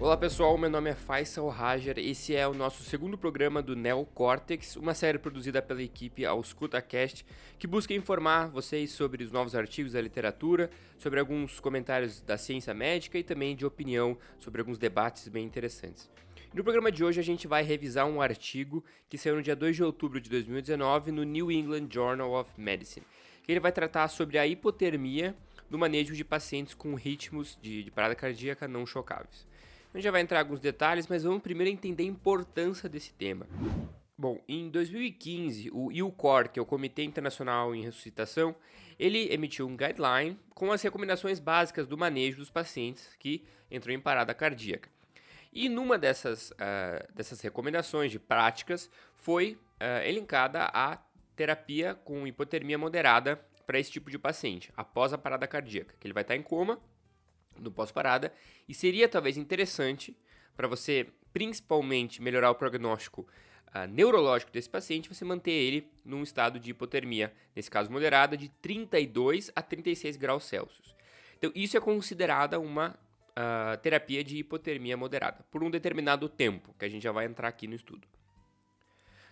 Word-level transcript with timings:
Olá 0.00 0.16
pessoal, 0.16 0.56
meu 0.56 0.70
nome 0.70 0.88
é 0.88 0.94
Faisal 0.94 1.48
Rajar. 1.50 1.98
Esse 1.98 2.34
é 2.34 2.48
o 2.48 2.54
nosso 2.54 2.82
segundo 2.82 3.18
programa 3.18 3.62
do 3.62 3.76
Neocortex, 3.76 4.76
uma 4.76 4.94
série 4.94 5.18
produzida 5.18 5.60
pela 5.60 5.82
equipe 5.82 6.24
AuscutaCast, 6.24 7.24
que 7.58 7.66
busca 7.66 7.92
informar 7.92 8.48
vocês 8.48 8.90
sobre 8.92 9.22
os 9.22 9.30
novos 9.30 9.54
artigos 9.54 9.92
da 9.92 10.00
literatura, 10.00 10.70
sobre 10.96 11.20
alguns 11.20 11.60
comentários 11.60 12.22
da 12.22 12.38
ciência 12.38 12.72
médica 12.72 13.18
e 13.18 13.22
também 13.22 13.54
de 13.54 13.66
opinião 13.66 14.16
sobre 14.38 14.62
alguns 14.62 14.78
debates 14.78 15.28
bem 15.28 15.44
interessantes. 15.44 16.10
No 16.52 16.64
programa 16.64 16.90
de 16.90 17.04
hoje 17.04 17.20
a 17.20 17.22
gente 17.22 17.46
vai 17.46 17.62
revisar 17.62 18.06
um 18.06 18.22
artigo 18.22 18.82
que 19.08 19.18
saiu 19.18 19.36
no 19.36 19.42
dia 19.42 19.54
2 19.54 19.76
de 19.76 19.84
outubro 19.84 20.20
de 20.20 20.30
2019 20.30 21.12
no 21.12 21.22
New 21.22 21.52
England 21.52 21.88
Journal 21.90 22.32
of 22.32 22.50
Medicine. 22.56 23.06
Ele 23.50 23.60
vai 23.60 23.72
tratar 23.72 24.06
sobre 24.08 24.38
a 24.38 24.46
hipotermia 24.46 25.34
no 25.68 25.76
manejo 25.76 26.14
de 26.14 26.24
pacientes 26.24 26.72
com 26.72 26.94
ritmos 26.94 27.58
de, 27.60 27.82
de 27.82 27.90
parada 27.90 28.14
cardíaca 28.14 28.68
não 28.68 28.86
chocáveis. 28.86 29.46
A 29.92 29.96
gente 29.96 30.04
já 30.04 30.10
vai 30.10 30.20
entrar 30.20 30.38
em 30.38 30.42
alguns 30.42 30.60
detalhes, 30.60 31.08
mas 31.08 31.24
vamos 31.24 31.42
primeiro 31.42 31.70
entender 31.70 32.04
a 32.04 32.06
importância 32.06 32.88
desse 32.88 33.12
tema. 33.12 33.46
Bom, 34.16 34.38
em 34.48 34.68
2015, 34.68 35.70
o 35.72 35.90
IUCOR, 35.90 36.50
que 36.50 36.58
é 36.58 36.62
o 36.62 36.66
Comitê 36.66 37.02
Internacional 37.02 37.74
em 37.74 37.82
Ressuscitação, 37.82 38.54
ele 38.98 39.32
emitiu 39.32 39.66
um 39.66 39.76
guideline 39.76 40.38
com 40.54 40.70
as 40.70 40.82
recomendações 40.82 41.40
básicas 41.40 41.88
do 41.88 41.96
manejo 41.96 42.36
dos 42.36 42.50
pacientes 42.50 43.08
que 43.18 43.42
entram 43.70 43.94
em 43.94 43.98
parada 43.98 44.34
cardíaca. 44.34 44.88
E 45.52 45.68
numa 45.68 45.98
dessas, 45.98 46.50
uh, 46.52 47.12
dessas 47.14 47.40
recomendações 47.40 48.12
de 48.12 48.18
práticas 48.18 48.88
foi 49.14 49.58
uh, 49.80 50.06
elencada 50.06 50.70
a 50.72 50.98
terapia 51.40 51.94
com 51.94 52.26
hipotermia 52.26 52.76
moderada 52.76 53.42
para 53.66 53.80
esse 53.80 53.90
tipo 53.90 54.10
de 54.10 54.18
paciente, 54.18 54.70
após 54.76 55.10
a 55.14 55.16
parada 55.16 55.46
cardíaca, 55.46 55.94
que 55.98 56.06
ele 56.06 56.12
vai 56.12 56.22
estar 56.22 56.36
em 56.36 56.42
coma 56.42 56.78
no 57.58 57.70
pós-parada, 57.70 58.30
e 58.68 58.74
seria 58.74 59.08
talvez 59.08 59.38
interessante 59.38 60.14
para 60.54 60.68
você, 60.68 61.06
principalmente, 61.32 62.20
melhorar 62.20 62.50
o 62.50 62.54
prognóstico 62.54 63.26
uh, 63.68 63.86
neurológico 63.88 64.52
desse 64.52 64.68
paciente, 64.68 65.08
você 65.08 65.24
manter 65.24 65.52
ele 65.52 65.90
num 66.04 66.22
estado 66.22 66.60
de 66.60 66.72
hipotermia, 66.72 67.32
nesse 67.56 67.70
caso 67.70 67.90
moderada, 67.90 68.36
de 68.36 68.50
32 68.60 69.50
a 69.56 69.62
36 69.62 70.18
graus 70.18 70.44
Celsius. 70.44 70.94
Então, 71.38 71.50
isso 71.54 71.74
é 71.74 71.80
considerada 71.80 72.60
uma 72.60 72.98
uh, 73.30 73.78
terapia 73.78 74.22
de 74.22 74.36
hipotermia 74.36 74.94
moderada, 74.94 75.42
por 75.50 75.64
um 75.64 75.70
determinado 75.70 76.28
tempo, 76.28 76.74
que 76.78 76.84
a 76.84 76.88
gente 76.88 77.02
já 77.02 77.12
vai 77.12 77.24
entrar 77.24 77.48
aqui 77.48 77.66
no 77.66 77.74
estudo. 77.74 78.06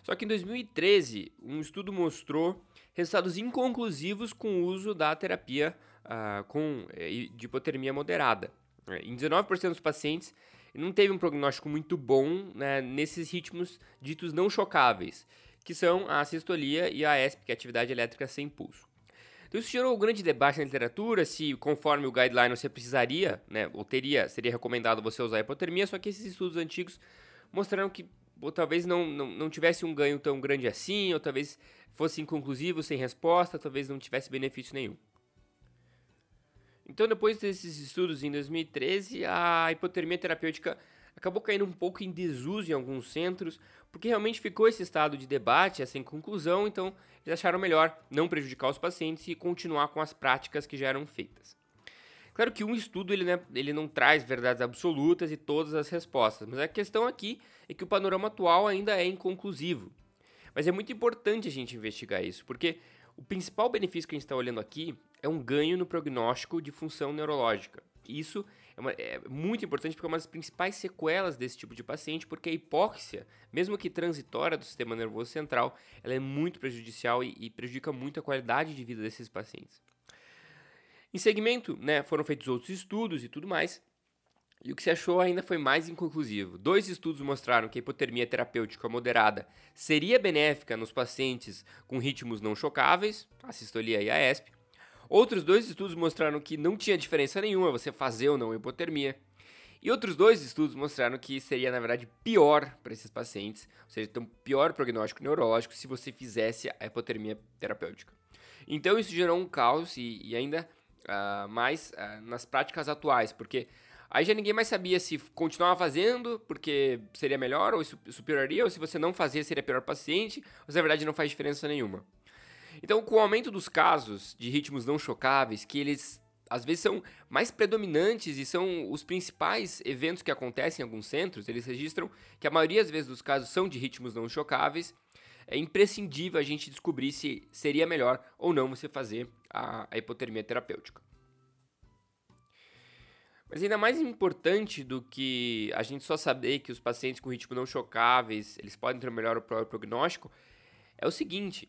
Só 0.09 0.14
que 0.14 0.25
em 0.25 0.28
2013, 0.28 1.31
um 1.42 1.61
estudo 1.61 1.92
mostrou 1.92 2.64
resultados 2.95 3.37
inconclusivos 3.37 4.33
com 4.33 4.62
o 4.62 4.65
uso 4.65 4.95
da 4.95 5.15
terapia 5.15 5.77
uh, 6.06 6.42
com, 6.45 6.87
eh, 6.95 7.28
de 7.31 7.45
hipotermia 7.45 7.92
moderada. 7.92 8.50
Em 9.03 9.15
19% 9.15 9.69
dos 9.69 9.81
pacientes, 9.81 10.34
não 10.75 10.92
teve 10.92 11.12
um 11.12 11.19
prognóstico 11.19 11.69
muito 11.69 11.95
bom 11.95 12.50
né, 12.55 12.81
nesses 12.81 13.31
ritmos 13.31 13.78
ditos 14.00 14.33
não 14.33 14.48
chocáveis, 14.48 15.27
que 15.62 15.75
são 15.75 16.09
a 16.09 16.25
sistolia 16.25 16.89
e 16.89 17.05
a 17.05 17.22
ESP, 17.22 17.45
que 17.45 17.53
é 17.53 17.55
a 17.55 17.56
atividade 17.56 17.93
elétrica 17.93 18.27
sem 18.27 18.48
pulso. 18.48 18.89
Então 19.47 19.61
isso 19.61 19.70
gerou 19.70 19.95
um 19.95 19.98
grande 19.98 20.22
debate 20.22 20.56
na 20.56 20.65
literatura 20.65 21.27
se, 21.27 21.55
conforme 21.56 22.06
o 22.06 22.12
guideline, 22.12 22.56
você 22.56 22.70
precisaria, 22.70 23.43
né, 23.47 23.69
ou 23.75 23.84
teria, 23.84 24.27
seria 24.31 24.53
recomendado 24.53 25.03
você 25.03 25.20
usar 25.20 25.37
a 25.37 25.41
hipotermia, 25.41 25.87
só 25.87 25.98
que 25.98 26.09
esses 26.09 26.25
estudos 26.25 26.56
antigos 26.56 26.98
mostraram 27.53 27.91
que 27.91 28.06
ou 28.41 28.53
talvez 28.53 28.86
não, 28.86 29.06
não, 29.06 29.27
não 29.27 29.50
tivesse 29.50 29.84
um 29.84 29.94
ganho 29.94 30.19
tão 30.19 30.41
grande 30.41 30.67
assim, 30.67 31.12
ou 31.12 31.20
talvez 31.20 31.58
fosse 31.94 32.20
inconclusivo, 32.20 32.83
sem 32.83 32.97
resposta, 32.97 33.58
talvez 33.58 33.89
não 33.89 33.98
tivesse 33.98 34.31
benefício 34.31 34.75
nenhum. 34.75 34.97
Então, 36.86 37.06
depois 37.06 37.39
desses 37.39 37.78
estudos 37.78 38.22
em 38.22 38.31
2013, 38.31 39.25
a 39.27 39.69
hipotermia 39.70 40.16
terapêutica 40.16 40.78
acabou 41.14 41.42
caindo 41.42 41.64
um 41.64 41.72
pouco 41.72 42.03
em 42.03 42.11
desuso 42.11 42.71
em 42.71 42.75
alguns 42.75 43.10
centros, 43.10 43.60
porque 43.93 44.09
realmente 44.09 44.41
ficou 44.41 44.69
esse 44.69 44.82
estado 44.82 45.16
de 45.16 45.27
debate, 45.27 45.84
sem 45.84 46.03
conclusão, 46.03 46.66
então 46.66 46.94
eles 47.27 47.38
acharam 47.38 47.59
melhor 47.59 47.94
não 48.10 48.28
prejudicar 48.28 48.71
os 48.71 48.78
pacientes 48.78 49.27
e 49.27 49.34
continuar 49.34 49.88
com 49.88 50.00
as 50.00 50.12
práticas 50.12 50.66
que 50.66 50.77
já 50.77 50.87
eram 50.87 51.06
feitas. 51.06 51.58
Claro 52.38 52.53
que 52.53 52.62
um 52.62 52.72
estudo 52.72 53.12
ele, 53.12 53.25
né, 53.25 53.41
ele 53.53 53.72
não 53.72 53.88
traz 53.88 54.22
verdades 54.22 54.62
absolutas 54.62 55.32
e 55.32 55.37
todas 55.37 55.75
as 55.75 55.88
respostas, 55.88 56.47
mas 56.47 56.60
a 56.60 56.69
questão 56.69 57.04
aqui 57.04 57.41
é 57.69 57.75
que 57.75 57.82
o 57.82 57.87
panorama 57.87 58.28
atual 58.28 58.69
ainda 58.69 58.97
é 58.97 59.04
inconclusivo. 59.04 59.91
Mas 60.54 60.69
é 60.69 60.71
muito 60.71 60.93
importante 60.93 61.48
a 61.48 61.50
gente 61.50 61.75
investigar 61.75 62.25
isso, 62.25 62.44
porque 62.47 62.78
o 63.16 63.22
principal 63.25 63.69
benefício 63.69 64.09
que 64.09 64.15
a 64.15 64.16
gente 64.16 64.25
está 64.25 64.37
olhando 64.37 64.60
aqui 64.60 64.97
é 65.21 65.28
um 65.28 65.43
ganho 65.43 65.77
no 65.77 65.84
prognóstico 65.84 66.62
de 66.62 66.71
função 66.71 67.12
neurológica. 67.12 67.82
Isso 68.09 68.47
é, 68.77 68.81
uma, 68.81 68.93
é, 68.93 69.21
muito 69.28 69.65
importante 69.65 69.97
porque 69.97 70.06
é 70.06 70.10
uma 70.10 70.16
das 70.16 70.28
principais 70.28 70.77
sequelas 70.77 71.37
desse 71.37 71.59
tipo 71.59 71.75
de 71.75 71.82
paciente, 71.82 72.25
porque 72.25 72.50
a 72.50 72.53
hipóxia, 72.53 73.27
mesmo 73.53 73.77
que 73.77 73.91
transitória 73.91 74.56
do 74.56 74.65
sistema 74.65 74.94
nervoso 74.94 75.32
central, 75.32 75.77
ela 76.04 76.15
é 76.15 76.21
muito 76.21 76.60
prejudicial 76.60 77.25
e, 77.25 77.34
e 77.37 77.50
prejudica 77.50 77.93
muito 77.93 78.21
a 78.21 78.22
qualidade 78.22 78.77
de 78.77 78.84
vida 78.84 79.03
desses 79.03 79.28
pacientes. 79.28 79.82
Em 81.13 81.19
segmento, 81.19 81.77
né, 81.81 82.03
foram 82.03 82.25
feitos 82.25 82.49
outros 82.49 82.71
estudos 82.71 83.25
e 83.25 83.29
tudo 83.29 83.47
mais, 83.47 83.83
e 84.65 84.73
o 84.73 84.77
que 84.77 84.83
se 84.83 84.91
achou 84.91 85.21
ainda 85.21 85.43
foi 85.43 85.57
mais 85.57 85.89
inconclusivo. 85.89 86.59
Dois 86.59 86.89
estudos 86.89 87.21
mostraram 87.21 87.69
que 87.69 87.79
a 87.79 87.81
hipotermia 87.81 88.27
terapêutica 88.27 88.89
moderada 88.89 89.47
seria 89.75 90.19
benéfica 90.19 90.77
nos 90.77 90.93
pacientes 90.93 91.65
com 91.87 91.99
ritmos 91.99 92.41
não 92.41 92.55
chocáveis, 92.55 93.29
a 93.43 93.53
sistolia 93.53 94.03
e 94.03 94.11
a 94.11 94.31
ESP, 94.31 94.51
Outros 95.09 95.43
dois 95.43 95.67
estudos 95.69 95.95
mostraram 95.95 96.39
que 96.39 96.59
não 96.59 96.77
tinha 96.77 96.99
diferença 96.99 97.41
nenhuma 97.41 97.73
você 97.73 97.91
fazer 97.91 98.29
ou 98.29 98.37
não 98.37 98.55
hipotermia. 98.55 99.17
E 99.81 99.91
outros 99.91 100.15
dois 100.15 100.43
estudos 100.43 100.75
mostraram 100.75 101.17
que 101.17 101.41
seria, 101.41 101.71
na 101.71 101.79
verdade, 101.79 102.07
pior 102.23 102.77
para 102.83 102.93
esses 102.93 103.11
pacientes, 103.11 103.67
ou 103.85 103.91
seja, 103.91 104.09
ter 104.09 104.21
um 104.21 104.27
pior 104.27 104.75
prognóstico 104.75 105.23
neurológico 105.23 105.73
se 105.73 105.87
você 105.87 106.13
fizesse 106.13 106.69
a 106.79 106.87
hipotermia 106.87 107.39
terapêutica. 107.59 108.13
Então 108.67 108.99
isso 108.99 109.11
gerou 109.11 109.39
um 109.39 109.49
caos 109.49 109.97
e, 109.97 110.21
e 110.23 110.37
ainda 110.37 110.69
uh, 111.09 111.49
mais 111.49 111.91
uh, 111.91 112.21
nas 112.23 112.45
práticas 112.45 112.89
atuais, 112.89 113.33
porque 113.33 113.67
aí 114.11 114.25
já 114.25 114.35
ninguém 114.35 114.53
mais 114.53 114.69
sabia 114.69 115.01
se 115.01 115.19
continuava 115.35 115.77
fazendo 115.77 116.41
porque 116.47 117.01
seria 117.15 117.39
melhor 117.39 117.75
ou 117.75 117.83
pioraria, 118.25 118.65
ou 118.65 118.71
se 118.71 118.79
você 118.79 118.99
não 118.99 119.13
fazia 119.13 119.43
seria 119.43 119.63
pior 119.63 119.81
paciente, 119.81 120.43
se 120.69 120.77
na 120.77 120.83
verdade 120.83 121.05
não 121.05 121.15
faz 121.15 121.31
diferença 121.31 121.67
nenhuma. 121.67 122.05
Então, 122.83 123.03
com 123.03 123.17
o 123.17 123.21
aumento 123.21 123.51
dos 123.51 123.69
casos 123.69 124.37
de 124.39 124.51
ritmos 124.51 124.87
não 124.87 124.99
chocáveis, 124.99 125.65
que 125.65 125.79
eles 125.79 126.21
às 126.51 126.65
vezes 126.65 126.81
são 126.81 127.03
mais 127.29 127.51
predominantes 127.51 128.39
e 128.39 128.45
são 128.45 128.91
os 128.91 129.05
principais 129.05 129.83
eventos 129.85 130.23
que 130.23 130.31
acontecem 130.31 130.83
em 130.83 130.87
alguns 130.87 131.07
centros, 131.07 131.49
eles 131.49 131.67
registram 131.67 132.11
que 132.41 132.47
a 132.47 132.51
maioria 132.51 132.83
das 132.83 132.91
vezes 132.91 133.09
dos 133.09 133.23
casos 133.23 133.51
são 133.51 133.69
de 133.69 133.79
ritmos 133.79 134.15
não 134.15 134.29
chocáveis. 134.29 134.95
É 135.50 135.56
imprescindível 135.56 136.38
a 136.38 136.42
gente 136.42 136.69
descobrir 136.69 137.10
se 137.10 137.48
seria 137.50 137.86
melhor 137.86 138.22
ou 138.36 138.53
não 138.53 138.69
você 138.69 138.86
fazer 138.86 139.26
a, 139.48 139.88
a 139.91 139.97
hipotermia 139.97 140.44
terapêutica. 140.44 141.00
Mas 143.48 143.62
ainda 143.62 143.78
mais 143.78 143.98
importante 143.98 144.84
do 144.84 145.00
que 145.00 145.72
a 145.75 145.82
gente 145.82 146.04
só 146.04 146.19
saber 146.19 146.59
que 146.59 146.70
os 146.70 146.78
pacientes 146.78 147.19
com 147.19 147.31
ritmo 147.31 147.56
não 147.56 147.64
chocáveis, 147.64 148.59
eles 148.59 148.76
podem 148.76 149.00
ter 149.00 149.09
um 149.09 149.12
melhor 149.12 149.41
prognóstico, 149.41 150.31
é 150.98 151.06
o 151.06 151.10
seguinte, 151.10 151.66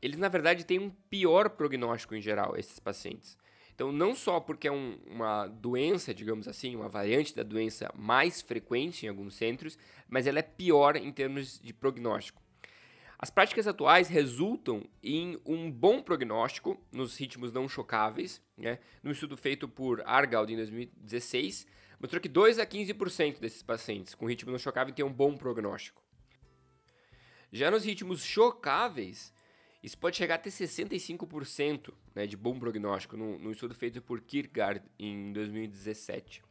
eles 0.00 0.18
na 0.18 0.28
verdade 0.28 0.64
têm 0.64 0.78
um 0.78 0.88
pior 0.88 1.50
prognóstico 1.50 2.14
em 2.14 2.22
geral, 2.22 2.56
esses 2.56 2.78
pacientes. 2.78 3.36
Então, 3.74 3.92
não 3.92 4.14
só 4.14 4.40
porque 4.40 4.66
é 4.66 4.72
um, 4.72 4.98
uma 5.06 5.46
doença, 5.46 6.14
digamos 6.14 6.48
assim, 6.48 6.74
uma 6.74 6.88
variante 6.88 7.36
da 7.36 7.42
doença 7.42 7.92
mais 7.94 8.40
frequente 8.40 9.04
em 9.04 9.08
alguns 9.08 9.34
centros, 9.34 9.78
mas 10.08 10.26
ela 10.26 10.38
é 10.38 10.42
pior 10.42 10.96
em 10.96 11.12
termos 11.12 11.60
de 11.60 11.74
prognóstico. 11.74 12.47
As 13.18 13.30
práticas 13.30 13.66
atuais 13.66 14.08
resultam 14.08 14.88
em 15.02 15.40
um 15.44 15.68
bom 15.68 16.00
prognóstico 16.00 16.80
nos 16.92 17.16
ritmos 17.16 17.52
não 17.52 17.68
chocáveis. 17.68 18.40
Né? 18.56 18.78
Num 19.02 19.10
estudo 19.10 19.36
feito 19.36 19.68
por 19.68 20.00
Argald 20.06 20.52
em 20.52 20.56
2016, 20.56 21.66
mostrou 21.98 22.22
que 22.22 22.28
2 22.28 22.60
a 22.60 22.66
15% 22.66 23.40
desses 23.40 23.62
pacientes 23.62 24.14
com 24.14 24.26
ritmo 24.26 24.52
não 24.52 24.58
chocável 24.58 24.94
têm 24.94 25.04
um 25.04 25.12
bom 25.12 25.36
prognóstico. 25.36 26.00
Já 27.50 27.72
nos 27.72 27.84
ritmos 27.84 28.22
chocáveis, 28.22 29.32
isso 29.82 29.98
pode 29.98 30.16
chegar 30.16 30.36
até 30.36 30.48
65% 30.48 31.92
né, 32.14 32.24
de 32.24 32.36
bom 32.36 32.56
prognóstico, 32.56 33.16
num, 33.16 33.50
estudo 33.50 33.74
feito 33.74 34.00
por 34.00 34.20
Kierkegaard 34.20 34.80
em 34.96 35.32
2017. 35.32 36.44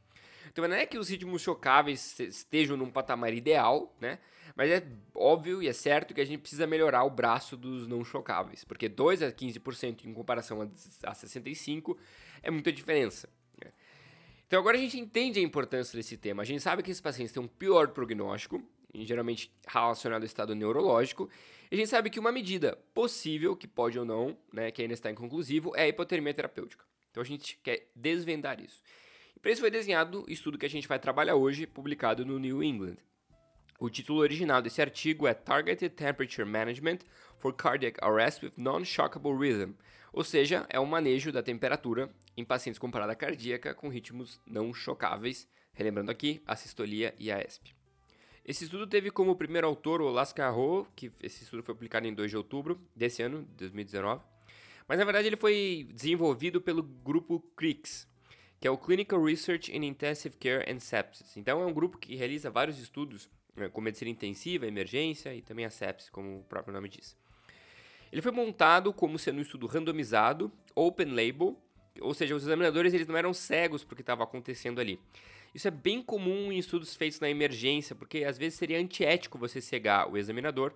Então 0.52 0.68
não 0.68 0.76
é 0.76 0.86
que 0.86 0.98
os 0.98 1.10
ritmos 1.10 1.42
chocáveis 1.42 2.20
estejam 2.20 2.78
num 2.78 2.90
patamar 2.90 3.34
ideal, 3.34 3.96
né? 4.00 4.20
Mas 4.56 4.72
é 4.72 4.88
óbvio 5.14 5.62
e 5.62 5.68
é 5.68 5.74
certo 5.74 6.14
que 6.14 6.22
a 6.22 6.26
gente 6.26 6.40
precisa 6.40 6.66
melhorar 6.66 7.04
o 7.04 7.10
braço 7.10 7.56
dos 7.56 7.88
não 7.88 8.04
chocáveis, 8.04 8.64
porque 8.64 8.90
2 8.90 9.22
a 9.22 9.32
15% 9.32 10.06
em 10.06 10.14
comparação 10.14 10.62
a 11.04 11.14
65% 11.14 11.96
é 12.42 12.50
muita 12.50 12.72
diferença. 12.72 13.30
Né? 13.64 13.72
Então 14.48 14.60
agora 14.60 14.78
a 14.78 14.80
gente 14.80 15.00
entende 15.00 15.40
a 15.40 15.44
importância 15.44 15.96
desse 15.96 16.18
tema. 16.18 16.42
A 16.42 16.46
gente 16.46 16.62
sabe 16.62 16.82
que 16.82 16.90
esses 16.90 17.02
pacientes 17.02 17.34
têm 17.34 17.44
um 17.44 17.48
pior 17.48 17.90
prognóstico, 17.90 18.64
geralmente 18.96 19.52
relacionado 19.68 20.24
ao 20.24 20.26
estado 20.26 20.56
neurológico, 20.56 21.30
a 21.70 21.76
gente 21.76 21.90
sabe 21.90 22.10
que 22.10 22.20
uma 22.20 22.32
medida 22.32 22.78
possível, 22.94 23.56
que 23.56 23.68
pode 23.68 24.00
ou 24.00 24.06
não, 24.06 24.38
né, 24.54 24.72
que 24.72 24.82
ainda 24.82 24.94
está 24.94 25.12
inconclusivo, 25.12 25.76
é 25.76 25.84
a 25.84 25.88
hipotermia 25.88 26.34
terapêutica. 26.34 26.86
Então 27.12 27.22
a 27.22 27.26
gente 27.26 27.60
quer 27.62 27.92
desvendar 27.94 28.62
isso. 28.62 28.82
E 29.38 29.40
para 29.40 29.52
isso 29.52 29.62
foi 29.62 29.70
desenhado 29.70 30.26
o 30.28 30.32
estudo 30.32 30.58
que 30.58 30.66
a 30.66 30.70
gente 30.70 30.88
vai 30.88 30.98
trabalhar 30.98 31.36
hoje, 31.36 31.68
publicado 31.68 32.26
no 32.26 32.40
New 32.40 32.64
England. 32.64 32.96
O 33.80 33.88
título 33.88 34.20
original 34.20 34.64
desse 34.64 34.82
artigo 34.82 35.28
é 35.28 35.34
Targeted 35.36 35.94
Temperature 35.94 36.44
Management 36.44 37.02
for 37.38 37.54
Cardiac 37.54 38.00
Arrest 38.04 38.42
with 38.42 38.54
Non-Shockable 38.58 39.38
Rhythm, 39.38 39.74
ou 40.12 40.24
seja, 40.24 40.66
é 40.72 40.80
um 40.80 40.88
manejo 40.88 41.32
da 41.32 41.44
temperatura 41.44 42.12
em 42.36 42.44
pacientes 42.44 42.80
com 42.80 42.90
parada 42.90 43.16
cardíaca 43.16 43.76
com 43.76 43.90
ritmos 43.90 44.42
não 44.44 44.74
chocáveis, 44.74 45.48
relembrando 45.72 46.10
aqui 46.10 46.42
a 46.48 46.56
sistolia 46.56 47.14
e 47.20 47.32
a 47.32 47.40
ESP. 47.40 47.76
Esse 48.44 48.64
estudo 48.64 48.88
teve 48.88 49.12
como 49.12 49.36
primeiro 49.36 49.68
autor 49.68 50.02
o 50.02 50.10
Lascarro, 50.10 50.88
que 50.96 51.12
esse 51.22 51.44
estudo 51.44 51.62
foi 51.62 51.76
publicado 51.76 52.08
em 52.08 52.14
2 52.16 52.32
de 52.32 52.38
outubro 52.38 52.82
desse 52.96 53.22
ano, 53.22 53.48
2019. 53.56 54.20
Mas 54.88 54.98
na 54.98 55.06
verdade 55.06 55.28
ele 55.28 55.38
foi 55.38 55.88
desenvolvido 55.94 56.60
pelo 56.60 56.82
grupo 56.82 57.40
CRICS, 57.56 58.08
que 58.60 58.68
é 58.68 58.72
o 58.72 58.78
Clinical 58.78 59.24
Research 59.24 59.76
in 59.76 59.86
Intensive 59.86 60.36
Care 60.38 60.70
and 60.72 60.80
Sepsis. 60.80 61.38
Então 61.38 61.62
é 61.62 61.66
um 61.66 61.74
grupo 61.74 61.98
que 61.98 62.16
realiza 62.16 62.50
vários 62.50 62.80
estudos 62.80 63.30
né, 63.58 63.68
com 63.70 63.82
medicina 63.82 64.10
intensiva, 64.10 64.68
emergência 64.68 65.34
e 65.34 65.42
também 65.42 65.66
a 65.66 65.70
sepsis, 65.70 66.10
como 66.10 66.40
o 66.40 66.44
próprio 66.44 66.74
nome 66.74 66.88
diz. 66.88 67.18
Ele 68.12 68.22
foi 68.22 68.32
montado 68.32 68.94
como 68.94 69.20
sendo 69.20 69.40
um 69.40 69.42
estudo 69.42 69.68
randomizado, 69.68 70.52
open 70.74 71.08
label, 71.08 71.60
ou 72.00 72.14
seja, 72.14 72.36
os 72.36 72.44
examinadores 72.44 72.94
eles 72.94 73.08
não 73.08 73.18
eram 73.18 73.34
cegos 73.34 73.84
porque 73.84 74.02
estava 74.02 74.24
acontecendo 74.24 74.80
ali. 74.80 75.00
Isso 75.54 75.68
é 75.68 75.72
bem 75.72 76.02
comum 76.02 76.52
em 76.52 76.58
estudos 76.58 76.96
feitos 76.96 77.20
na 77.20 77.30
emergência, 77.30 77.96
porque 77.96 78.24
às 78.24 78.38
vezes 78.38 78.58
seria 78.58 78.80
antiético 78.80 79.38
você 79.38 79.60
cegar 79.60 80.10
o 80.10 80.18
examinador, 80.18 80.74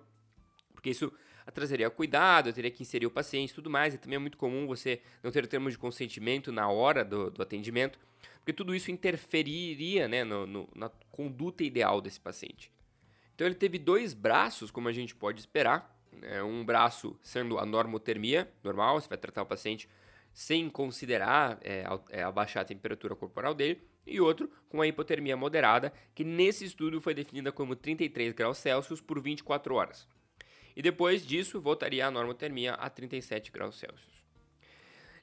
porque 0.74 0.90
isso 0.90 1.12
trazeria 1.50 1.90
cuidado, 1.90 2.52
teria 2.52 2.70
que 2.70 2.82
inserir 2.82 3.06
o 3.06 3.10
paciente 3.10 3.50
e 3.50 3.54
tudo 3.54 3.68
mais, 3.68 3.94
e 3.94 3.98
também 3.98 4.16
é 4.16 4.18
muito 4.18 4.36
comum 4.36 4.66
você 4.66 5.00
não 5.22 5.30
ter 5.30 5.46
termos 5.46 5.72
de 5.72 5.78
consentimento 5.78 6.52
na 6.52 6.68
hora 6.68 7.04
do, 7.04 7.30
do 7.30 7.42
atendimento, 7.42 7.98
porque 8.38 8.52
tudo 8.52 8.74
isso 8.74 8.90
interferiria 8.90 10.06
né, 10.06 10.24
no, 10.24 10.46
no, 10.46 10.68
na 10.74 10.90
conduta 11.10 11.64
ideal 11.64 12.00
desse 12.00 12.20
paciente. 12.20 12.70
Então 13.34 13.46
ele 13.46 13.54
teve 13.54 13.78
dois 13.78 14.14
braços, 14.14 14.70
como 14.70 14.88
a 14.88 14.92
gente 14.92 15.14
pode 15.14 15.40
esperar, 15.40 15.96
né, 16.12 16.42
um 16.42 16.64
braço 16.64 17.18
sendo 17.22 17.58
a 17.58 17.66
normotermia 17.66 18.48
normal, 18.62 19.00
você 19.00 19.08
vai 19.08 19.18
tratar 19.18 19.42
o 19.42 19.46
paciente 19.46 19.88
sem 20.32 20.68
considerar 20.68 21.58
é, 21.62 21.84
é, 22.10 22.22
abaixar 22.22 22.62
a 22.62 22.66
temperatura 22.66 23.14
corporal 23.14 23.54
dele, 23.54 23.82
e 24.06 24.20
outro 24.20 24.50
com 24.68 24.80
a 24.80 24.86
hipotermia 24.86 25.36
moderada, 25.36 25.92
que 26.14 26.24
nesse 26.24 26.64
estudo 26.64 27.00
foi 27.00 27.14
definida 27.14 27.52
como 27.52 27.76
33 27.76 28.32
graus 28.32 28.58
Celsius 28.58 29.00
por 29.00 29.20
24 29.20 29.74
horas. 29.74 30.08
E 30.76 30.82
depois 30.82 31.26
disso, 31.26 31.60
voltaria 31.60 32.06
a 32.06 32.10
normotermia 32.10 32.74
a 32.74 32.88
37 32.88 33.50
graus 33.50 33.76
Celsius. 33.76 34.22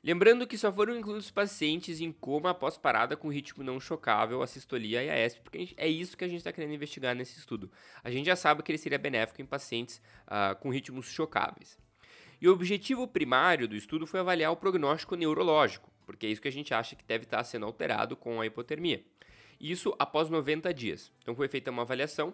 Lembrando 0.01 0.47
que 0.47 0.57
só 0.57 0.71
foram 0.71 0.97
incluídos 0.97 1.29
pacientes 1.29 1.99
em 1.99 2.09
coma 2.09 2.51
após 2.51 2.77
parada 2.77 3.17
com 3.17 3.27
ritmo 3.27 3.65
não 3.65 3.81
chocável, 3.81 4.41
a 4.41 4.47
sistolia 4.47 5.03
e 5.03 5.09
a 5.09 5.25
ESP, 5.25 5.41
porque 5.41 5.73
é 5.75 5.89
isso 5.89 6.15
que 6.15 6.23
a 6.23 6.27
gente 6.27 6.37
está 6.37 6.53
querendo 6.53 6.73
investigar 6.73 7.13
nesse 7.13 7.37
estudo. 7.37 7.69
A 8.01 8.09
gente 8.09 8.25
já 8.25 8.35
sabe 8.37 8.63
que 8.63 8.71
ele 8.71 8.77
seria 8.77 8.97
benéfico 8.97 9.41
em 9.41 9.45
pacientes 9.45 10.01
uh, 10.25 10.55
com 10.61 10.69
ritmos 10.69 11.07
chocáveis. 11.11 11.77
E 12.39 12.47
o 12.47 12.53
objetivo 12.53 13.05
primário 13.09 13.67
do 13.67 13.75
estudo 13.75 14.07
foi 14.07 14.21
avaliar 14.21 14.53
o 14.53 14.55
prognóstico 14.55 15.15
neurológico, 15.17 15.91
porque 16.05 16.25
é 16.25 16.29
isso 16.29 16.41
que 16.41 16.47
a 16.47 16.51
gente 16.51 16.73
acha 16.73 16.95
que 16.95 17.03
deve 17.03 17.25
estar 17.25 17.43
sendo 17.43 17.65
alterado 17.65 18.15
com 18.15 18.39
a 18.39 18.45
hipotermia. 18.45 19.03
Isso 19.59 19.93
após 19.99 20.29
90 20.29 20.73
dias. 20.73 21.11
Então 21.21 21.35
foi 21.35 21.49
feita 21.49 21.69
uma 21.69 21.81
avaliação 21.81 22.33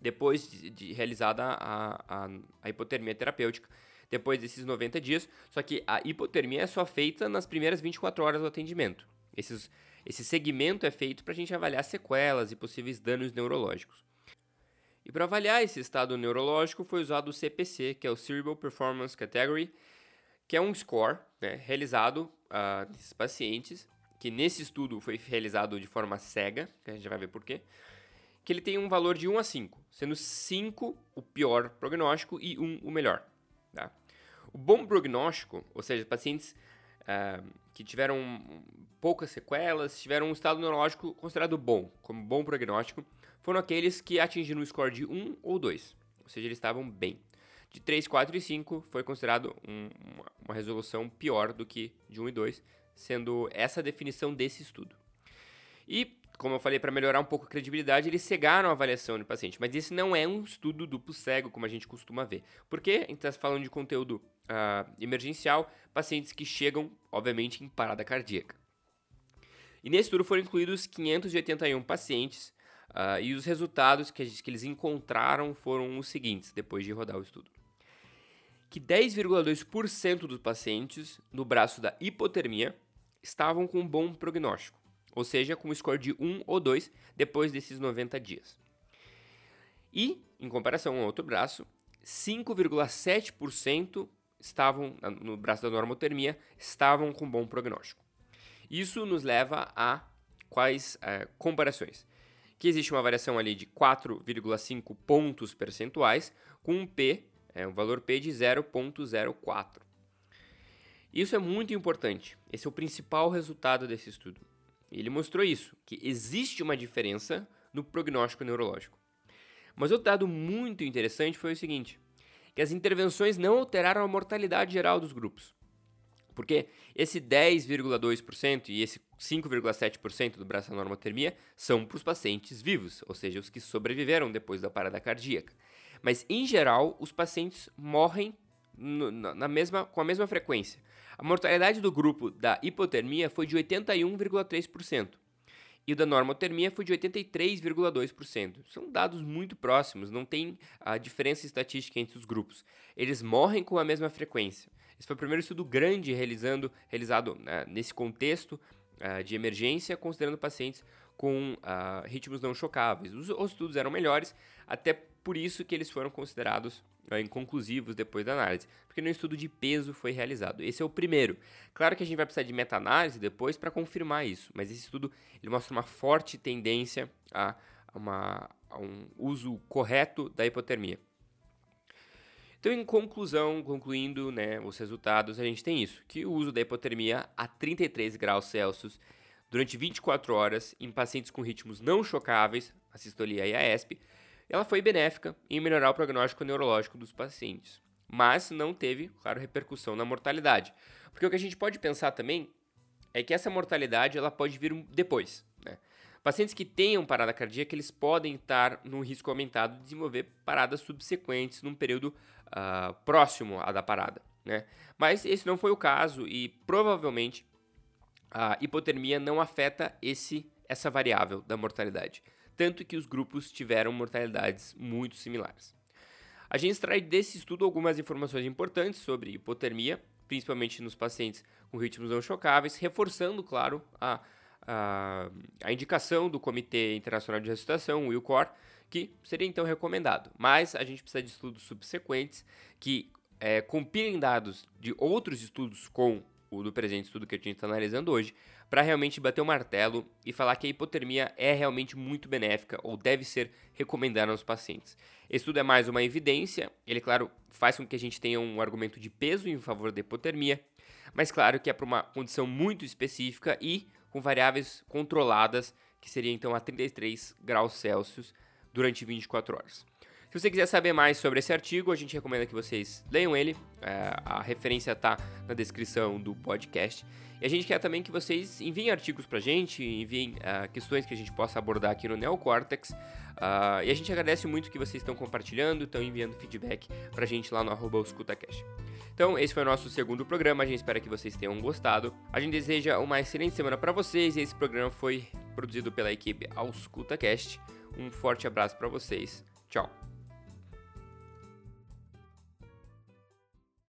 depois 0.00 0.50
de, 0.50 0.70
de 0.70 0.92
realizada 0.92 1.44
a, 1.44 2.04
a, 2.08 2.30
a, 2.62 2.68
hipotermia 2.68 3.14
terapêutica, 3.14 3.68
depois 4.10 4.40
desses 4.40 4.64
90 4.64 5.00
dias, 5.00 5.28
só 5.50 5.62
que 5.62 5.82
a 5.86 6.00
hipotermia 6.04 6.62
é 6.62 6.66
só 6.66 6.84
feita 6.84 7.28
nas 7.28 7.46
primeiras 7.46 7.80
24 7.80 8.24
horas 8.24 8.40
do 8.40 8.46
atendimento. 8.46 9.06
Esses, 9.36 9.70
esse 10.04 10.24
segmento 10.24 10.86
é 10.86 10.90
feito 10.90 11.22
para 11.22 11.32
a 11.32 11.36
gente 11.36 11.54
avaliar 11.54 11.84
sequelas 11.84 12.50
e 12.50 12.56
possíveis 12.56 12.98
danos 12.98 13.32
neurológicos. 13.32 14.04
E 15.04 15.12
para 15.12 15.24
avaliar 15.24 15.62
esse 15.62 15.80
estado 15.80 16.16
neurológico 16.16 16.84
foi 16.84 17.00
usado 17.00 17.28
o 17.28 17.32
CPC, 17.32 17.94
que 17.94 18.06
é 18.06 18.10
o 18.10 18.16
Cerebral 18.16 18.56
Performance 18.56 19.16
Category, 19.16 19.72
que 20.46 20.56
é 20.56 20.60
um 20.60 20.74
score 20.74 21.18
né, 21.40 21.54
realizado 21.64 22.30
uh, 22.50 22.90
nesses 22.90 23.12
pacientes, 23.12 23.88
que 24.18 24.30
nesse 24.30 24.62
estudo 24.62 25.00
foi 25.00 25.16
realizado 25.16 25.80
de 25.80 25.86
forma 25.86 26.18
cega, 26.18 26.68
que 26.84 26.90
a 26.90 26.94
gente 26.94 27.08
vai 27.08 27.18
ver 27.18 27.28
por 27.28 27.42
quê, 27.42 27.62
que 28.44 28.52
ele 28.52 28.60
tem 28.60 28.76
um 28.76 28.88
valor 28.88 29.16
de 29.16 29.28
1 29.28 29.38
a 29.38 29.44
5, 29.44 29.79
sendo 29.90 30.14
5 30.14 30.96
o 31.14 31.22
pior 31.22 31.70
prognóstico 31.70 32.40
e 32.40 32.58
1 32.58 32.80
o 32.82 32.90
melhor. 32.90 33.22
Tá? 33.74 33.90
O 34.52 34.58
bom 34.58 34.86
prognóstico, 34.86 35.64
ou 35.74 35.82
seja, 35.82 36.04
pacientes 36.04 36.54
uh, 37.02 37.44
que 37.74 37.84
tiveram 37.84 38.42
poucas 39.00 39.30
sequelas, 39.30 40.00
tiveram 40.00 40.28
um 40.28 40.32
estado 40.32 40.60
neurológico 40.60 41.14
considerado 41.14 41.56
bom, 41.56 41.90
como 42.02 42.22
bom 42.22 42.44
prognóstico, 42.44 43.04
foram 43.40 43.58
aqueles 43.58 44.00
que 44.00 44.20
atingiram 44.20 44.60
um 44.60 44.66
score 44.66 44.92
de 44.92 45.06
1 45.06 45.36
ou 45.42 45.58
2, 45.58 45.96
ou 46.22 46.28
seja, 46.28 46.46
eles 46.46 46.58
estavam 46.58 46.88
bem. 46.88 47.18
De 47.70 47.80
3, 47.80 48.08
4 48.08 48.36
e 48.36 48.40
5 48.40 48.84
foi 48.90 49.02
considerado 49.02 49.56
um, 49.66 49.88
uma, 50.12 50.26
uma 50.46 50.54
resolução 50.54 51.08
pior 51.08 51.52
do 51.52 51.64
que 51.64 51.92
de 52.08 52.20
1 52.20 52.28
e 52.28 52.32
2, 52.32 52.62
sendo 52.94 53.48
essa 53.52 53.80
a 53.80 53.82
definição 53.82 54.34
desse 54.34 54.62
estudo. 54.62 54.94
E, 55.88 56.16
como 56.40 56.54
eu 56.54 56.58
falei, 56.58 56.78
para 56.78 56.90
melhorar 56.90 57.20
um 57.20 57.24
pouco 57.24 57.44
a 57.44 57.48
credibilidade, 57.48 58.08
eles 58.08 58.22
cegaram 58.22 58.70
a 58.70 58.72
avaliação 58.72 59.18
do 59.18 59.26
paciente. 59.26 59.60
Mas 59.60 59.74
esse 59.74 59.92
não 59.92 60.16
é 60.16 60.26
um 60.26 60.42
estudo 60.42 60.86
duplo 60.86 61.12
cego, 61.12 61.50
como 61.50 61.66
a 61.66 61.68
gente 61.68 61.86
costuma 61.86 62.24
ver. 62.24 62.42
Porque 62.70 62.92
a 62.92 63.10
gente 63.10 63.26
está 63.26 63.30
falando 63.30 63.62
de 63.62 63.68
conteúdo 63.68 64.16
uh, 64.16 64.90
emergencial, 64.98 65.70
pacientes 65.92 66.32
que 66.32 66.46
chegam, 66.46 66.90
obviamente, 67.12 67.62
em 67.62 67.68
parada 67.68 68.02
cardíaca. 68.02 68.56
E 69.84 69.90
nesse 69.90 70.04
estudo 70.04 70.24
foram 70.24 70.40
incluídos 70.40 70.86
581 70.86 71.82
pacientes 71.82 72.58
Uh, 72.90 73.22
e 73.22 73.34
os 73.34 73.44
resultados 73.44 74.10
que, 74.10 74.26
que, 74.26 74.50
eles 74.50 74.64
encontraram 74.64 75.54
foram 75.54 75.96
os 75.96 76.08
seguintes, 76.08 76.50
depois 76.50 76.84
de 76.84 76.90
rodar 76.90 77.16
o 77.16 77.22
estudo. 77.22 77.48
Que 78.68 78.80
10,2% 78.80 80.26
dos 80.26 80.40
pacientes 80.40 81.20
no 81.32 81.44
braço 81.44 81.80
da 81.80 81.96
hipotermia 82.00 82.76
estavam 83.22 83.68
com 83.68 83.78
um 83.78 83.86
bom 83.86 84.12
prognóstico, 84.12 84.76
ou 85.14 85.24
seja, 85.24 85.56
com 85.56 85.68
um 85.68 85.74
score 85.74 85.98
de 85.98 86.12
1 86.12 86.44
ou 86.46 86.60
2 86.60 86.90
depois 87.16 87.52
desses 87.52 87.80
90 87.80 88.20
dias. 88.20 88.58
E, 89.92 90.22
em 90.38 90.48
comparação 90.48 90.98
ao 90.98 91.06
outro 91.06 91.24
braço, 91.24 91.66
5,7% 92.04 94.08
estavam 94.38 94.96
no 95.20 95.36
braço 95.36 95.62
da 95.62 95.70
normotermia 95.70 96.38
estavam 96.58 97.12
com 97.12 97.30
bom 97.30 97.46
prognóstico. 97.46 98.02
Isso 98.70 99.04
nos 99.04 99.22
leva 99.22 99.70
a 99.76 100.02
quais 100.48 100.96
uh, 100.96 101.28
comparações? 101.36 102.06
que 102.60 102.68
existe 102.68 102.92
uma 102.92 103.00
variação 103.00 103.38
ali 103.38 103.54
de 103.54 103.66
4,5 103.66 104.94
pontos 105.06 105.54
percentuais 105.54 106.30
com 106.62 106.74
um 106.74 106.86
P, 106.86 107.24
é, 107.54 107.66
um 107.66 107.72
valor 107.72 108.02
P 108.02 108.20
de 108.20 108.28
0,04. 108.28 109.80
Isso 111.10 111.34
é 111.34 111.38
muito 111.38 111.72
importante. 111.72 112.36
Esse 112.52 112.66
é 112.66 112.68
o 112.68 112.72
principal 112.72 113.30
resultado 113.30 113.88
desse 113.88 114.10
estudo. 114.10 114.42
Ele 114.90 115.10
mostrou 115.10 115.44
isso, 115.44 115.76
que 115.86 115.98
existe 116.02 116.62
uma 116.62 116.76
diferença 116.76 117.48
no 117.72 117.84
prognóstico 117.84 118.44
neurológico. 118.44 118.98
Mas 119.76 119.90
outro 119.90 120.04
dado 120.04 120.26
muito 120.26 120.82
interessante 120.82 121.38
foi 121.38 121.52
o 121.52 121.56
seguinte, 121.56 121.98
que 122.54 122.62
as 122.62 122.72
intervenções 122.72 123.38
não 123.38 123.58
alteraram 123.58 124.02
a 124.02 124.08
mortalidade 124.08 124.72
geral 124.72 124.98
dos 124.98 125.12
grupos. 125.12 125.54
Porque 126.34 126.68
esse 126.94 127.20
10,2% 127.20 128.68
e 128.68 128.82
esse 128.82 129.00
5,7% 129.18 130.36
do 130.36 130.44
braço 130.44 130.72
normotermia 130.72 131.36
são 131.56 131.84
para 131.84 131.96
os 131.96 132.02
pacientes 132.02 132.62
vivos, 132.62 133.04
ou 133.06 133.14
seja, 133.14 133.38
os 133.38 133.50
que 133.50 133.60
sobreviveram 133.60 134.30
depois 134.32 134.60
da 134.60 134.70
parada 134.70 135.00
cardíaca. 135.00 135.52
Mas, 136.02 136.24
em 136.28 136.46
geral, 136.46 136.96
os 136.98 137.12
pacientes 137.12 137.68
morrem 137.76 138.34
no, 138.76 139.10
na 139.10 139.48
mesma, 139.48 139.84
com 139.84 140.00
a 140.00 140.04
mesma 140.04 140.26
frequência. 140.26 140.80
A 141.20 141.22
mortalidade 141.22 141.82
do 141.82 141.92
grupo 141.92 142.30
da 142.30 142.58
hipotermia 142.62 143.28
foi 143.28 143.46
de 143.46 143.54
81,3% 143.54 145.10
e 145.86 145.94
da 145.94 146.06
normotermia 146.06 146.70
foi 146.70 146.82
de 146.82 146.94
83,2%. 146.94 148.64
São 148.66 148.90
dados 148.90 149.20
muito 149.20 149.54
próximos, 149.54 150.10
não 150.10 150.24
tem 150.24 150.58
a 150.80 150.96
diferença 150.96 151.44
estatística 151.44 152.00
entre 152.00 152.16
os 152.16 152.24
grupos. 152.24 152.64
Eles 152.96 153.20
morrem 153.20 153.62
com 153.62 153.76
a 153.76 153.84
mesma 153.84 154.08
frequência. 154.08 154.72
Esse 154.98 155.06
foi 155.06 155.12
o 155.12 155.18
primeiro 155.18 155.40
estudo 155.40 155.62
grande 155.62 156.14
realizando, 156.14 156.72
realizado 156.88 157.34
né, 157.34 157.66
nesse 157.68 157.92
contexto 157.92 158.58
uh, 158.96 159.22
de 159.22 159.34
emergência, 159.34 159.98
considerando 159.98 160.38
pacientes 160.38 160.82
com 161.18 161.52
uh, 161.52 162.06
ritmos 162.06 162.40
não 162.40 162.54
chocáveis. 162.54 163.12
Os, 163.12 163.28
os, 163.28 163.50
estudos 163.50 163.76
eram 163.76 163.90
melhores, 163.90 164.34
até 164.66 164.94
por 164.94 165.36
isso 165.36 165.66
que 165.66 165.74
eles 165.74 165.90
foram 165.90 166.08
considerados 166.08 166.82
inconclusivos 167.20 167.94
depois 167.94 168.24
da 168.24 168.32
análise, 168.32 168.68
porque 168.86 169.00
no 169.00 169.08
estudo 169.08 169.36
de 169.36 169.48
peso 169.48 169.92
foi 169.92 170.10
realizado. 170.12 170.62
Esse 170.62 170.82
é 170.82 170.84
o 170.84 170.90
primeiro. 170.90 171.36
Claro 171.72 171.96
que 171.96 172.02
a 172.02 172.06
gente 172.06 172.16
vai 172.16 172.26
precisar 172.26 172.42
de 172.42 172.52
meta-análise 172.52 173.18
depois 173.18 173.56
para 173.56 173.70
confirmar 173.70 174.26
isso, 174.26 174.50
mas 174.54 174.70
esse 174.70 174.80
estudo 174.80 175.10
ele 175.42 175.50
mostra 175.50 175.72
uma 175.72 175.82
forte 175.82 176.36
tendência 176.38 177.10
a, 177.32 177.56
uma, 177.94 178.48
a 178.68 178.78
um 178.78 179.08
uso 179.16 179.60
correto 179.68 180.28
da 180.30 180.44
hipotermia. 180.46 180.98
Então, 182.60 182.72
em 182.72 182.84
conclusão, 182.84 183.62
concluindo 183.62 184.30
né, 184.30 184.60
os 184.60 184.76
resultados, 184.76 185.40
a 185.40 185.44
gente 185.44 185.64
tem 185.64 185.82
isso, 185.82 186.04
que 186.06 186.26
o 186.26 186.32
uso 186.32 186.52
da 186.52 186.60
hipotermia 186.60 187.26
a 187.34 187.48
33 187.48 188.16
graus 188.16 188.44
Celsius 188.46 189.00
durante 189.50 189.78
24 189.78 190.34
horas 190.34 190.74
em 190.78 190.92
pacientes 190.92 191.30
com 191.30 191.40
ritmos 191.40 191.80
não 191.80 192.04
chocáveis, 192.04 192.74
a 192.92 192.98
sistolia 192.98 193.46
e 193.46 193.54
a 193.54 193.74
ESP, 193.74 193.98
ela 194.50 194.64
foi 194.64 194.82
benéfica 194.82 195.34
em 195.48 195.60
melhorar 195.60 195.90
o 195.90 195.94
prognóstico 195.94 196.44
neurológico 196.44 196.98
dos 196.98 197.12
pacientes, 197.12 197.80
mas 198.08 198.50
não 198.50 198.74
teve, 198.74 199.08
claro, 199.22 199.40
repercussão 199.40 199.94
na 199.94 200.04
mortalidade. 200.04 200.74
Porque 201.12 201.24
o 201.24 201.30
que 201.30 201.36
a 201.36 201.38
gente 201.38 201.56
pode 201.56 201.78
pensar 201.78 202.10
também 202.10 202.50
é 203.14 203.22
que 203.22 203.32
essa 203.32 203.48
mortalidade 203.48 204.18
ela 204.18 204.30
pode 204.30 204.58
vir 204.58 204.72
depois, 204.90 205.44
né? 205.64 205.78
Pacientes 206.22 206.52
que 206.52 206.66
tenham 206.66 207.06
parada 207.06 207.32
cardíaca, 207.32 207.74
eles 207.74 207.90
podem 207.90 208.34
estar 208.34 208.80
no 208.84 209.00
risco 209.00 209.30
aumentado 209.30 209.76
de 209.76 209.84
desenvolver 209.84 210.26
paradas 210.44 210.80
subsequentes 210.80 211.62
num 211.62 211.74
período 211.74 212.14
uh, 212.48 212.92
próximo 213.06 213.58
à 213.60 213.72
da 213.72 213.82
parada, 213.82 214.20
né? 214.44 214.66
Mas 214.98 215.24
esse 215.24 215.46
não 215.46 215.56
foi 215.56 215.70
o 215.70 215.76
caso 215.76 216.28
e 216.28 216.48
provavelmente 216.66 217.46
a 218.30 218.58
hipotermia 218.60 219.18
não 219.18 219.40
afeta 219.40 219.94
esse, 220.02 220.50
essa 220.68 220.90
variável 220.90 221.40
da 221.42 221.56
mortalidade, 221.56 222.22
tanto 222.60 222.84
que 222.84 222.96
os 222.96 223.06
grupos 223.06 223.50
tiveram 223.50 223.90
mortalidades 223.90 224.74
muito 224.78 225.16
similares. 225.16 225.74
A 226.50 226.58
gente 226.58 226.72
extrai 226.72 227.00
desse 227.00 227.38
estudo 227.38 227.64
algumas 227.64 227.98
informações 227.98 228.44
importantes 228.44 229.00
sobre 229.00 229.30
hipotermia, 229.30 229.98
principalmente 230.28 230.82
nos 230.82 230.94
pacientes 230.94 231.42
com 231.70 231.78
ritmos 231.78 232.10
não 232.10 232.20
chocáveis, 232.20 232.76
reforçando, 232.76 233.42
claro, 233.42 233.82
a 233.98 234.20
a, 234.66 235.30
a 235.64 235.72
indicação 235.72 236.28
do 236.28 236.38
Comitê 236.38 236.94
Internacional 236.94 237.40
de 237.40 237.48
Ressuscitação, 237.48 238.06
o 238.06 238.12
ILCOR, 238.12 238.46
que 238.90 239.10
seria 239.24 239.48
então 239.48 239.64
recomendado. 239.64 240.30
Mas 240.38 240.74
a 240.74 240.84
gente 240.84 241.02
precisa 241.02 241.22
de 241.22 241.30
estudos 241.30 241.62
subsequentes 241.62 242.44
que 242.78 243.10
é, 243.40 243.62
compilem 243.62 244.20
dados 244.20 244.68
de 244.78 244.94
outros 244.98 245.42
estudos 245.42 245.88
com 245.88 246.22
o 246.50 246.62
do 246.62 246.72
presente 246.72 247.06
estudo 247.06 247.26
que 247.26 247.36
a 247.36 247.38
gente 247.38 247.52
está 247.52 247.66
analisando 247.66 248.12
hoje, 248.12 248.34
para 248.70 248.82
realmente 248.82 249.20
bater 249.20 249.40
o 249.40 249.44
martelo 249.44 250.08
e 250.24 250.32
falar 250.32 250.54
que 250.54 250.68
a 250.68 250.70
hipotermia 250.70 251.34
é 251.36 251.52
realmente 251.52 251.96
muito 251.96 252.28
benéfica 252.28 252.78
ou 252.84 252.96
deve 252.96 253.24
ser 253.24 253.50
recomendada 253.74 254.30
aos 254.30 254.44
pacientes. 254.44 254.96
Esse 255.28 255.42
estudo 255.42 255.58
é 255.58 255.62
mais 255.64 255.88
uma 255.88 256.02
evidência, 256.02 256.70
ele, 256.86 257.00
claro, 257.00 257.28
faz 257.48 257.76
com 257.76 257.86
que 257.86 257.96
a 257.96 257.98
gente 257.98 258.20
tenha 258.20 258.38
um 258.38 258.60
argumento 258.60 259.00
de 259.00 259.10
peso 259.10 259.48
em 259.48 259.58
favor 259.58 259.90
da 259.90 259.98
hipotermia, 259.98 260.60
mas 261.12 261.32
claro 261.32 261.58
que 261.58 261.68
é 261.68 261.72
para 261.72 261.84
uma 261.84 262.04
condição 262.04 262.46
muito 262.46 262.84
específica 262.84 263.58
e 263.60 263.88
com 264.08 264.20
variáveis 264.20 264.84
controladas, 264.88 265.74
que 266.00 266.08
seria 266.08 266.32
então 266.32 266.54
a 266.54 266.60
33 266.60 267.36
graus 267.40 267.74
Celsius 267.74 268.32
durante 268.72 269.04
24 269.04 269.56
horas. 269.56 269.84
Se 270.30 270.38
você 270.38 270.48
quiser 270.48 270.66
saber 270.66 270.92
mais 270.92 271.18
sobre 271.18 271.40
esse 271.40 271.52
artigo, 271.52 271.90
a 271.90 271.96
gente 271.96 272.14
recomenda 272.14 272.46
que 272.46 272.54
vocês 272.54 273.04
leiam 273.10 273.36
ele. 273.36 273.56
É, 273.82 274.14
a 274.24 274.40
referência 274.40 274.92
está 274.92 275.18
na 275.48 275.54
descrição 275.54 276.20
do 276.20 276.36
podcast. 276.36 277.04
E 277.40 277.46
a 277.46 277.48
gente 277.48 277.66
quer 277.66 277.80
também 277.80 278.00
que 278.00 278.12
vocês 278.12 278.60
enviem 278.60 278.92
artigos 278.92 279.26
para 279.26 279.38
a 279.38 279.40
gente, 279.40 279.82
enviem 279.82 280.36
uh, 280.36 280.70
questões 280.72 281.04
que 281.04 281.12
a 281.12 281.16
gente 281.16 281.32
possa 281.32 281.58
abordar 281.58 281.90
aqui 281.90 282.06
no 282.06 282.16
Neocortex. 282.16 282.90
Uh, 282.90 283.82
e 283.84 283.90
a 283.90 283.94
gente 283.94 284.12
agradece 284.12 284.46
muito 284.46 284.70
que 284.70 284.78
vocês 284.78 285.02
estão 285.02 285.16
compartilhando, 285.16 285.82
estão 285.82 286.00
enviando 286.00 286.36
feedback 286.36 286.86
para 287.10 287.24
a 287.24 287.26
gente 287.26 287.52
lá 287.52 287.64
no 287.64 287.72
escutacast. 288.00 288.64
Então, 289.12 289.36
esse 289.36 289.52
foi 289.52 289.64
o 289.64 289.66
nosso 289.66 289.90
segundo 289.90 290.24
programa. 290.24 290.62
A 290.62 290.66
gente 290.66 290.76
espera 290.76 291.00
que 291.00 291.08
vocês 291.08 291.36
tenham 291.36 291.60
gostado. 291.60 292.14
A 292.32 292.38
gente 292.38 292.52
deseja 292.52 293.00
uma 293.00 293.18
excelente 293.18 293.56
semana 293.56 293.76
para 293.76 293.90
vocês. 293.90 294.36
Esse 294.36 294.54
programa 294.54 294.92
foi 294.92 295.26
produzido 295.56 295.90
pela 295.90 296.12
equipe 296.12 296.48
Auscultacast. 296.54 297.60
Um 297.98 298.12
forte 298.12 298.46
abraço 298.46 298.76
para 298.76 298.86
vocês. 298.86 299.44
Tchau. 299.68 300.09